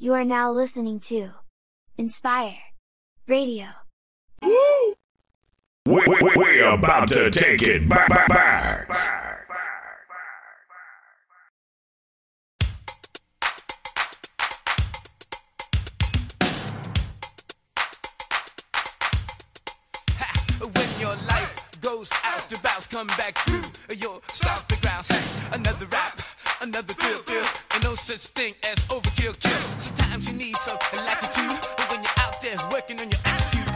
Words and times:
You 0.00 0.14
are 0.14 0.24
now 0.24 0.52
listening 0.52 1.00
to 1.10 1.30
Inspire 1.96 2.54
Radio. 3.26 3.66
We, 4.40 4.52
we, 5.86 6.32
we're 6.36 6.72
about 6.72 7.08
to 7.08 7.32
take 7.32 7.62
it 7.62 7.88
back. 7.88 8.08
back, 8.08 8.28
back. 8.28 8.88
when 20.60 21.00
your 21.00 21.16
life 21.26 21.80
goes 21.80 22.08
out 22.22 22.48
to 22.48 22.62
bounce, 22.62 22.86
come 22.86 23.08
back 23.08 23.36
through. 23.38 23.96
You'll 23.96 24.22
stomp 24.28 24.68
the 24.68 24.76
grounds. 24.80 25.08
Hey, 25.08 25.56
another 25.56 25.86
rap, 25.86 26.20
another 26.62 26.94
thrill, 26.94 27.18
thrill. 27.18 27.46
And 27.74 27.84
no 27.84 27.94
such 27.94 28.26
thing 28.34 28.54
as 28.70 28.78
overkill, 28.86 29.38
kill. 29.38 29.78
Sometimes 29.78 30.30
you 30.30 30.36
need 30.36 30.56
some 30.56 30.78
latitude, 30.94 31.58
but 31.76 31.90
when 31.90 32.02
you're 32.02 32.18
out 32.24 32.40
there 32.42 32.56
working 32.70 33.00
on 33.00 33.10
your 33.10 33.20
attitude, 33.24 33.68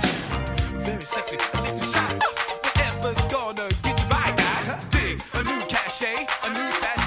very 0.85 1.05
sexy, 1.05 1.37
a 1.37 1.61
little 1.63 1.77
shy. 1.79 2.19
Whatever's 2.63 3.27
gonna 3.27 3.69
get 3.83 4.01
you 4.01 4.09
by, 4.09 4.33
guy. 4.37 4.81
Dig 4.91 5.23
a 5.35 5.43
new 5.45 5.61
cachet, 5.69 6.27
a 6.45 6.49
new 6.51 6.71
sachet, 6.73 7.02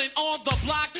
Earl 0.00 0.06
chilling 0.08 0.10
on 0.16 0.38
the 0.44 0.56
block 0.64 0.99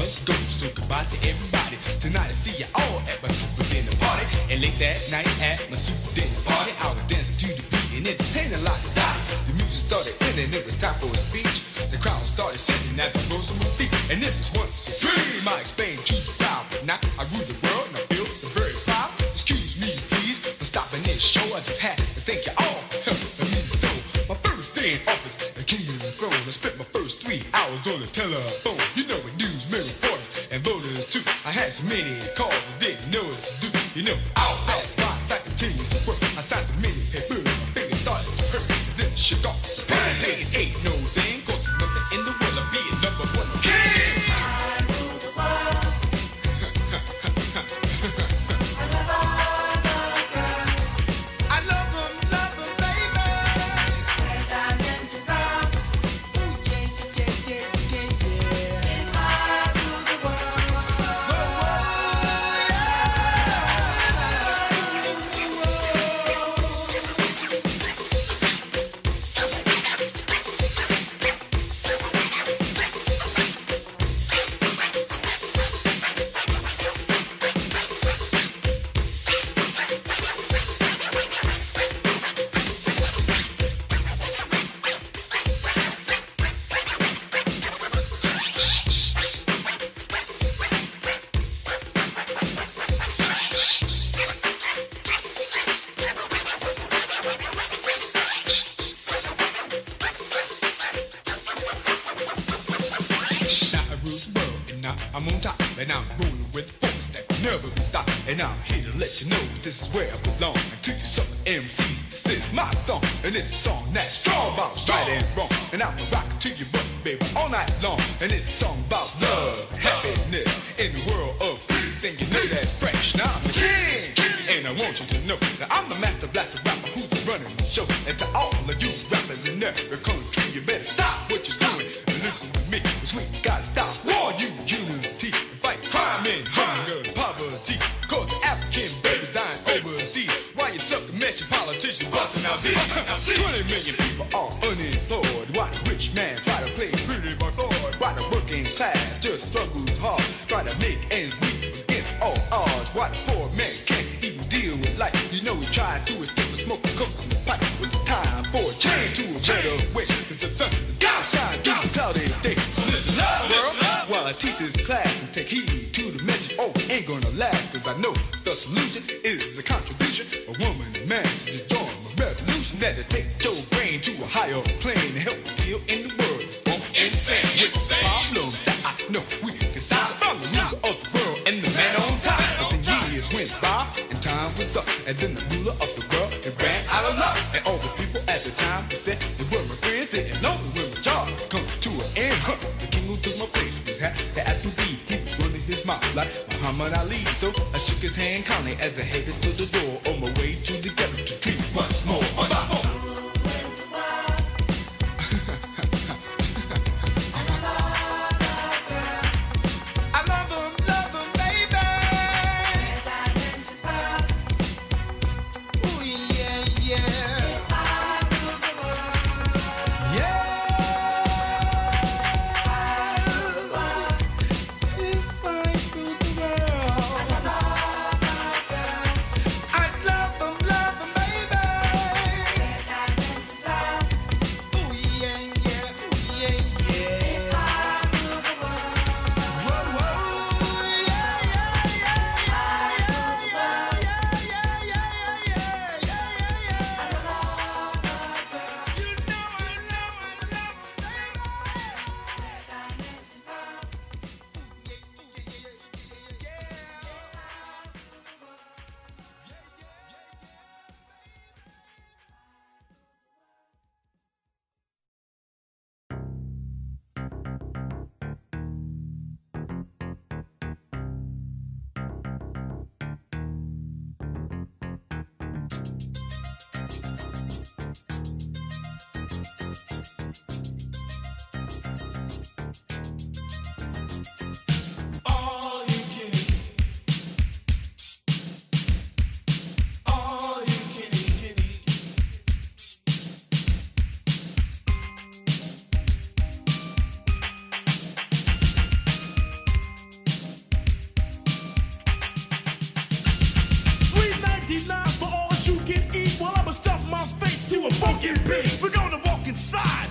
must 0.00 0.24
go. 0.24 0.32
So 0.48 0.66
goodbye 0.72 1.04
to 1.12 1.18
everybody. 1.28 1.76
Tonight 2.00 2.32
I 2.32 2.36
see 2.44 2.56
you 2.56 2.68
all 2.72 2.98
at 3.04 3.20
my 3.20 3.28
super 3.28 3.64
dinner 3.68 3.92
party. 4.00 4.24
And 4.48 4.64
late 4.64 4.78
that 4.80 4.96
night 5.12 5.28
at 5.44 5.60
my 5.68 5.76
super 5.76 6.08
dinner 6.16 6.40
party, 6.48 6.72
I 6.80 6.88
was 6.96 7.04
dancing 7.04 7.36
to 7.44 7.48
the 7.52 7.64
beat 7.68 7.90
and 8.00 8.04
entertaining 8.08 8.64
like 8.64 8.80
of 8.80 8.94
die. 8.96 9.20
The 9.46 9.52
music 9.60 9.76
started 9.76 10.16
in 10.32 10.48
and 10.48 10.52
it 10.56 10.64
was 10.64 10.76
time 10.80 10.96
for 10.96 11.12
a 11.12 11.20
speech. 11.20 11.68
The 11.92 12.00
crowd 12.00 12.24
started 12.24 12.58
singing 12.58 12.96
as 12.96 13.12
I 13.12 13.20
rose 13.28 13.52
on 13.52 13.58
my 13.60 13.70
feet. 13.76 13.92
And 14.08 14.24
this 14.24 14.40
is 14.40 14.48
once 14.56 14.88
a 14.88 14.92
dream. 15.04 15.44
I 15.44 15.60
explained 15.60 16.00
to 16.08 16.16
the 16.16 16.34
crowd, 16.40 16.64
but 16.72 16.82
now 16.88 17.00
I 17.20 17.28
grew 17.28 17.44
the 17.44 17.56
Mini 31.90 32.20
Car. 32.36 32.49
I'm 105.20 105.28
on 105.34 105.40
top 105.40 105.60
and 105.78 105.92
I'm 105.92 106.04
rolling 106.16 106.48
with 106.54 106.70
folks 106.80 107.08
that 107.12 107.28
never 107.44 107.68
be 107.68 107.80
stopped. 107.82 108.08
And 108.26 108.40
I'm 108.40 108.56
here 108.64 108.90
to 108.90 108.98
let 108.98 109.20
you 109.20 109.28
know 109.28 109.42
this 109.60 109.82
is 109.82 109.88
where 109.92 110.08
I 110.08 110.16
belong. 110.24 110.56
And 110.56 110.80
to 110.80 110.92
you 110.92 111.04
some 111.04 111.28
MCs, 111.44 112.08
this 112.08 112.24
is 112.24 112.52
my 112.54 112.64
song. 112.72 113.02
And 113.22 113.34
this 113.34 113.52
song 113.52 113.84
that's 113.92 114.16
strong 114.16 114.54
about 114.54 114.80
right 114.88 115.08
and 115.12 115.26
wrong. 115.36 115.52
And 115.74 115.82
I'm 115.82 115.94
going 115.98 116.08
to 116.08 116.16
rock 116.16 116.24
to 116.40 116.48
you, 116.48 116.64
rock, 116.72 116.86
baby, 117.04 117.20
all 117.36 117.50
night 117.50 117.68
long. 117.82 118.00
And 118.22 118.32
it's 118.32 118.48
a 118.48 118.64
song 118.64 118.78
about 118.88 119.12
love, 119.20 119.68
happiness 119.76 120.48
in 120.80 120.96
the 120.96 121.04
world 121.12 121.36
of 121.42 121.60
peace. 121.68 122.00
And 122.00 122.16
you 122.16 122.26
know 122.32 122.46
that 122.56 122.64
fresh. 122.80 123.14
Now 123.14 123.28
I'm 123.28 123.44
the 123.44 123.52
king. 123.52 124.16
And 124.56 124.66
I 124.66 124.72
want 124.72 125.00
you 125.00 125.06
to 125.06 125.20
know 125.28 125.36
that 125.60 125.68
I'm 125.70 125.86
the 125.90 125.96
master 125.96 126.28
blaster 126.28 126.62
rapper 126.64 126.96
who's 126.96 127.12
running 127.28 127.54
the 127.60 127.68
show. 127.68 127.84
And 128.08 128.18
to 128.18 128.26
all 128.32 128.56
of 128.56 128.80
you 128.80 128.88
20 143.34 143.62
million 143.68 143.99
big. 308.20 308.66
We're 308.82 308.90
gonna 308.90 309.20
walk 309.24 309.46
inside 309.46 310.08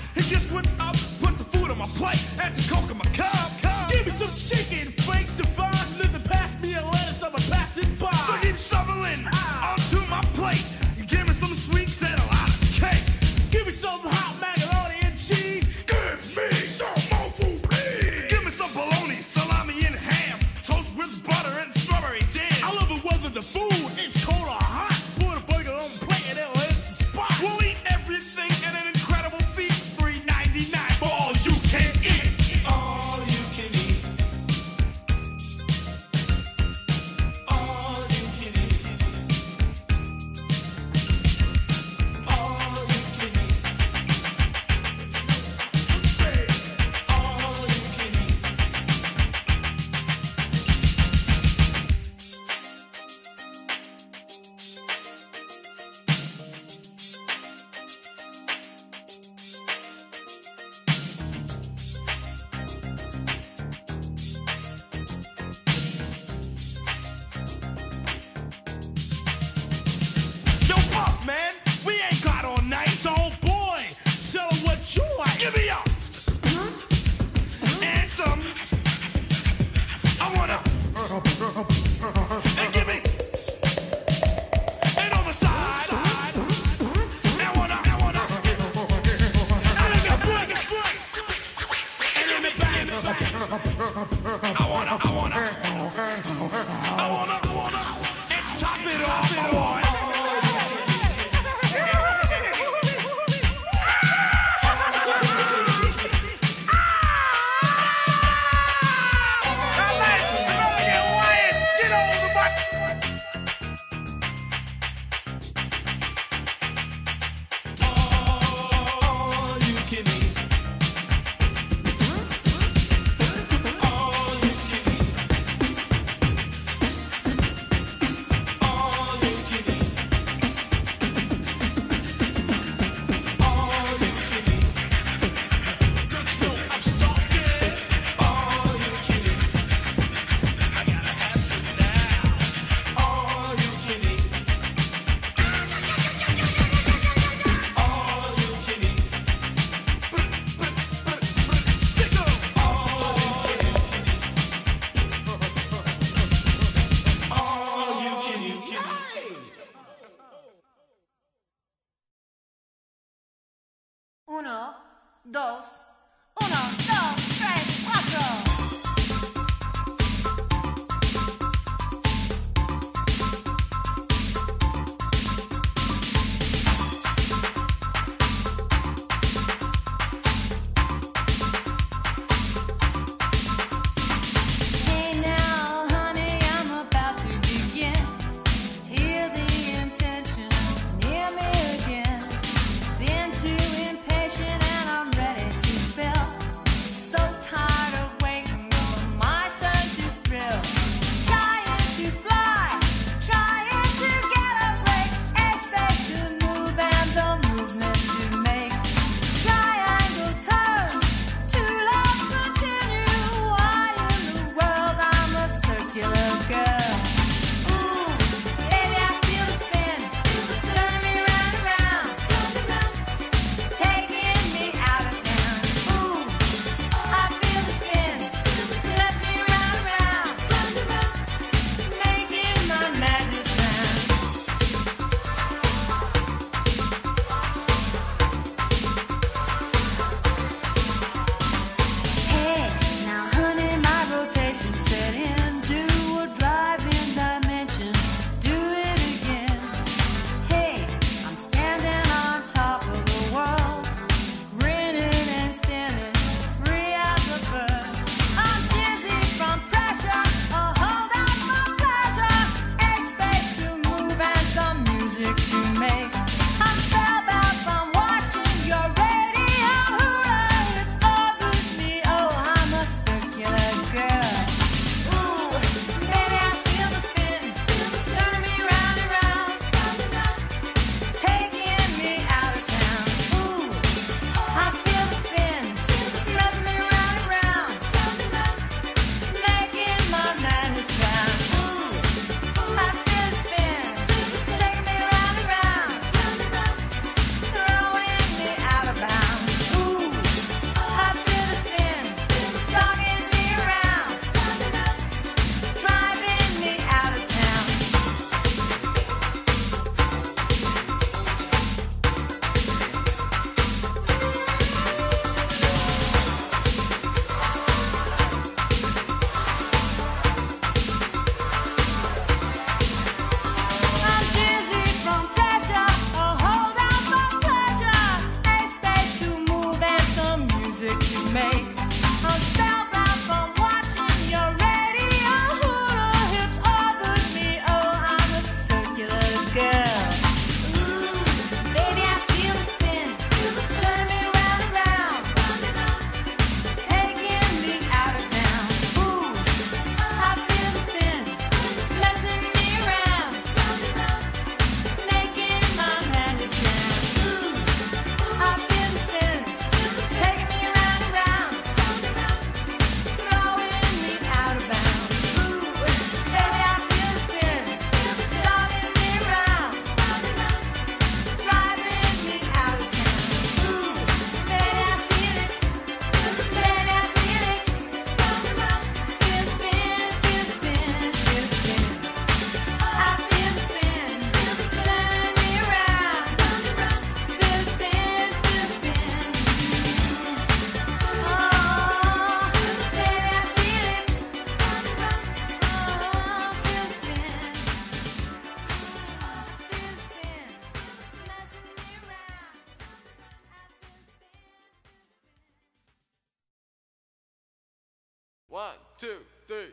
two, 409.00 409.16
three, 409.48 409.72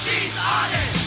she's 0.00 0.34
on 0.38 0.99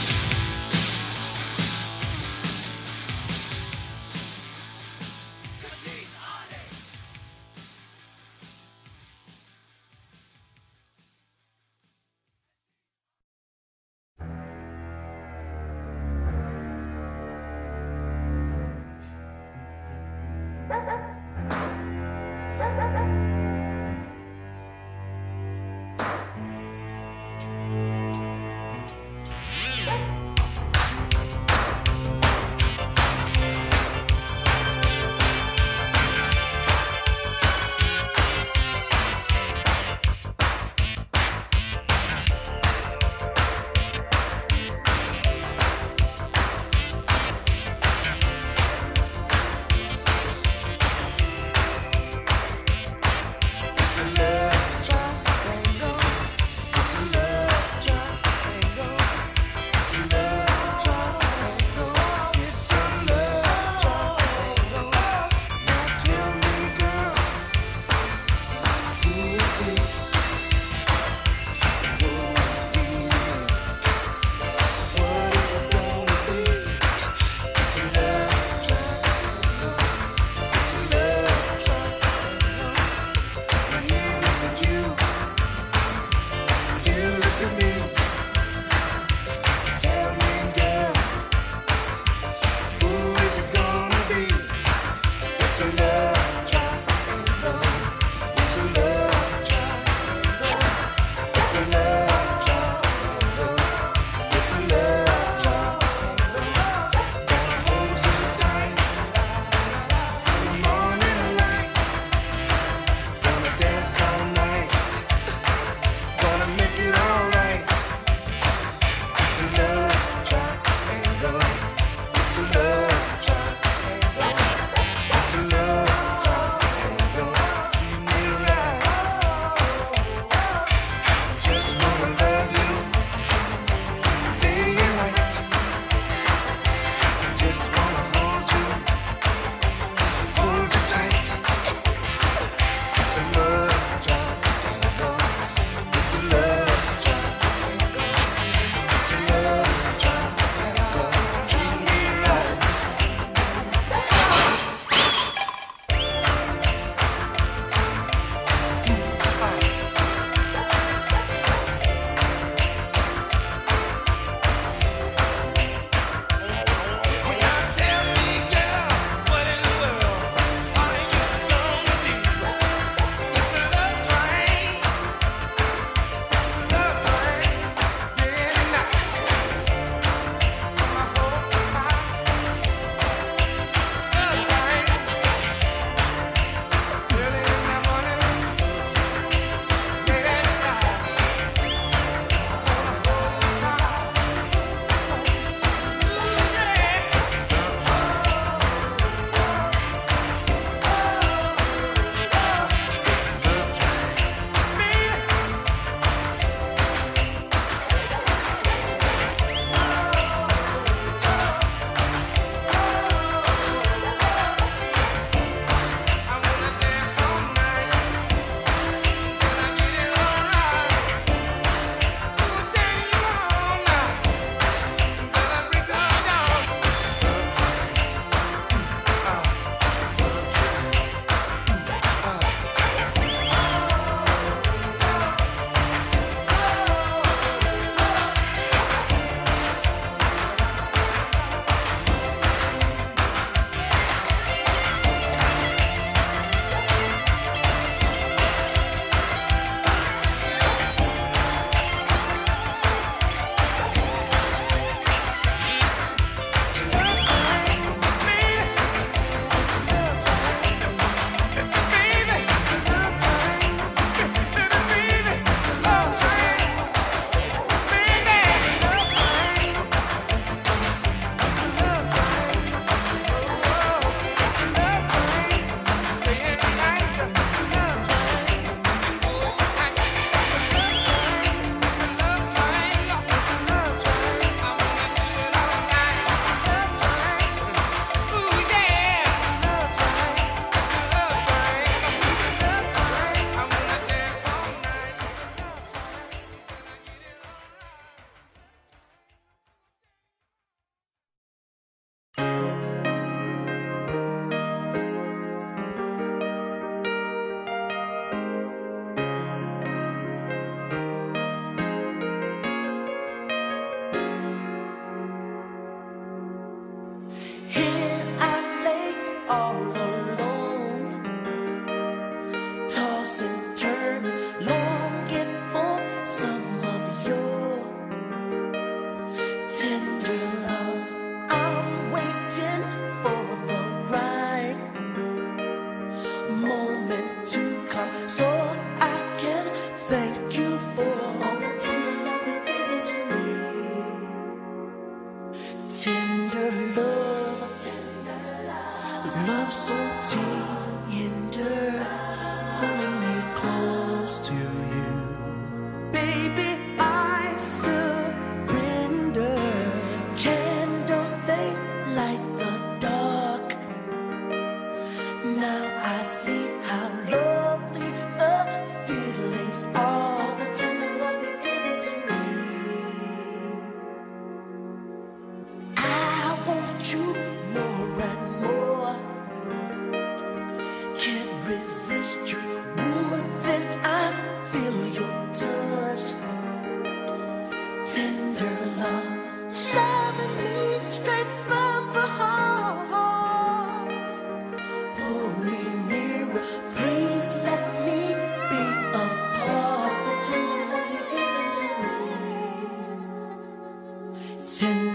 pretend 404.83 405.12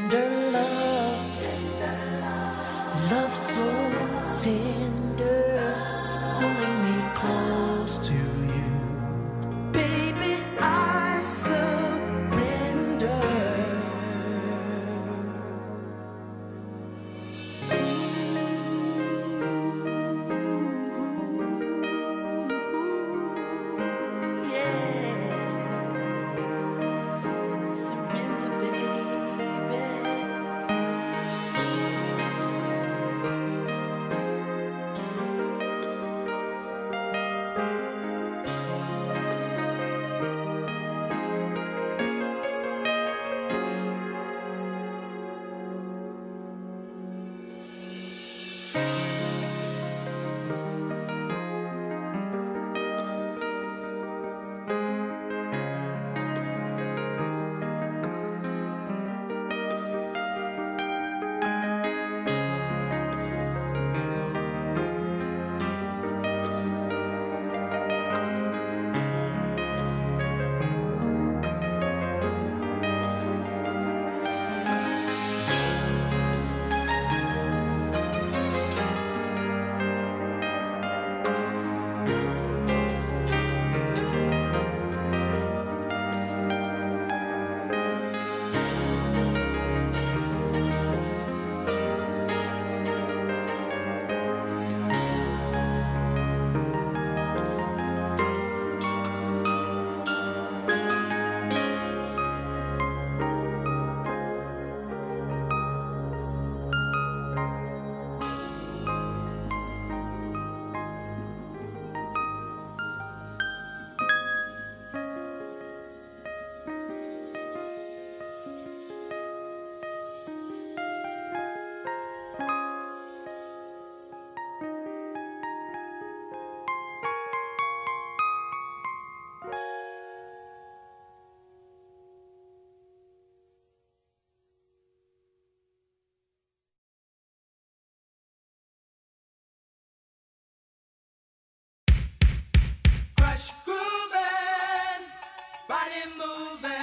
moving. 146.18 146.77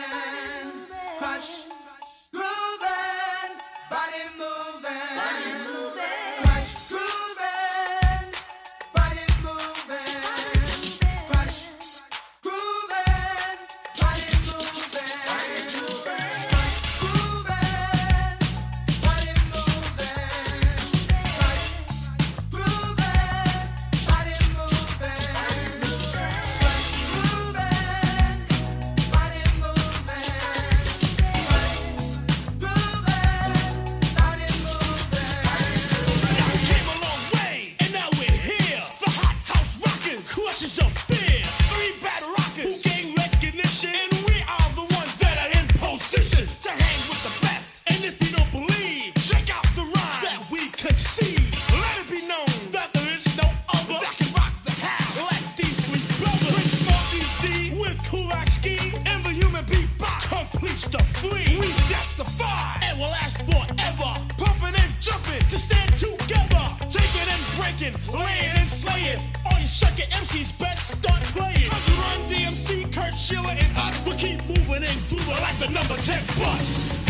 shaking, 67.86 68.14
laying 68.14 68.56
and 68.56 68.68
slaying. 68.68 69.20
All 69.46 69.60
you 69.60 69.66
sucking 69.66 70.10
MCs 70.10 70.60
best 70.60 70.98
start 70.98 71.22
playing. 71.24 71.70
Cause 71.70 71.90
Run 71.90 72.30
DMC, 72.30 72.94
Kurt 72.94 73.14
Schiller, 73.16 73.50
and 73.58 73.78
us 73.78 74.06
will 74.06 74.16
keep 74.16 74.40
moving 74.48 74.84
and 74.84 75.10
grooving 75.10 75.42
like 75.42 75.58
the 75.58 75.70
number 75.70 75.96
10 75.96 76.26
bus. 76.40 77.05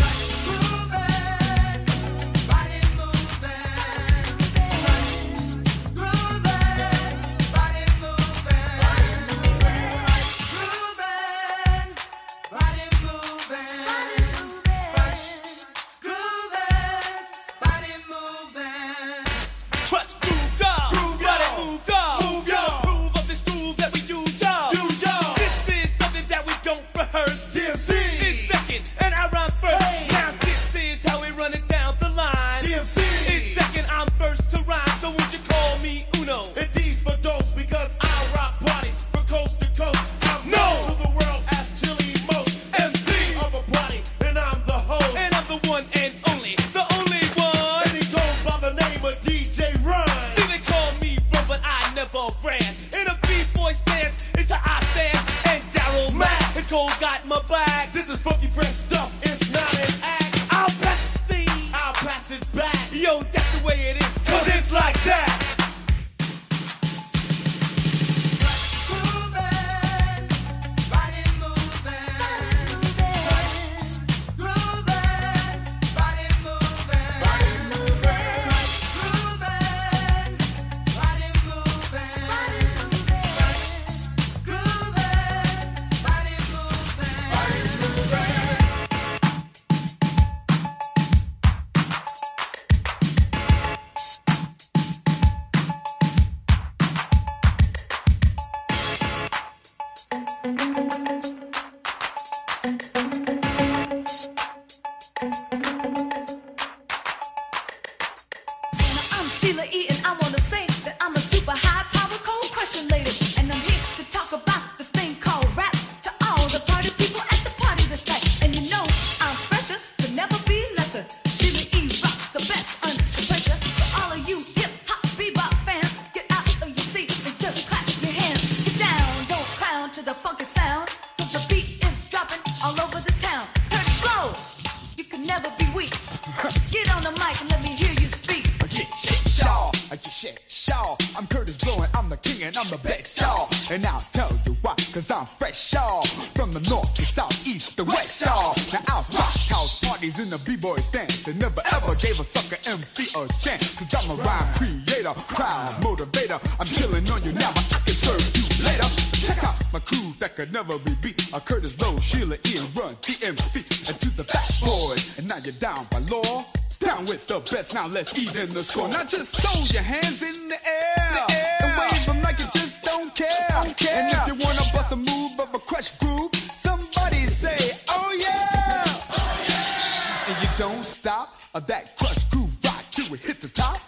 Now 167.86 167.92
let's 167.92 168.18
even 168.18 168.52
the 168.52 168.64
score. 168.64 168.88
Now 168.88 169.04
just 169.04 169.40
throw 169.40 169.62
your 169.66 169.80
hands 169.80 170.20
in 170.20 170.48
the 170.48 170.58
air, 170.66 171.12
the 171.12 171.32
air. 171.32 171.58
and 171.62 171.78
wave 171.78 172.04
them 172.06 172.20
like 172.20 172.40
you 172.40 172.46
just 172.46 172.82
don't 172.82 173.14
care. 173.14 173.30
don't 173.48 173.76
care. 173.76 174.02
And 174.02 174.12
if 174.12 174.26
you 174.26 174.44
wanna 174.44 174.62
bust 174.72 174.90
a 174.90 174.96
move 174.96 175.38
of 175.38 175.54
a 175.54 175.58
Krush 175.60 175.96
Groove, 176.00 176.34
somebody 176.34 177.28
say, 177.28 177.78
oh 177.88 178.10
yeah. 178.10 178.82
Oh 179.12 179.44
yeah. 179.48 180.34
And 180.34 180.42
you 180.42 180.48
don't 180.56 180.84
stop, 180.84 181.36
or 181.54 181.60
that 181.60 181.96
Krush 181.96 182.28
Groove 182.28 182.50
rock 182.64 182.82
till 182.90 183.08
we 183.08 183.18
hit 183.18 183.40
the 183.40 183.48
top. 183.48 183.85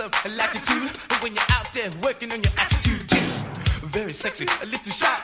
some 0.00 0.36
latitude. 0.36 0.90
When 1.20 1.34
you're 1.34 1.50
out 1.50 1.70
there 1.74 1.90
working 2.02 2.32
on 2.32 2.42
your 2.42 2.52
attitude. 2.56 3.10
Very 3.92 4.14
sexy, 4.14 4.46
a 4.62 4.66
little 4.66 4.92
shy. 4.92 5.19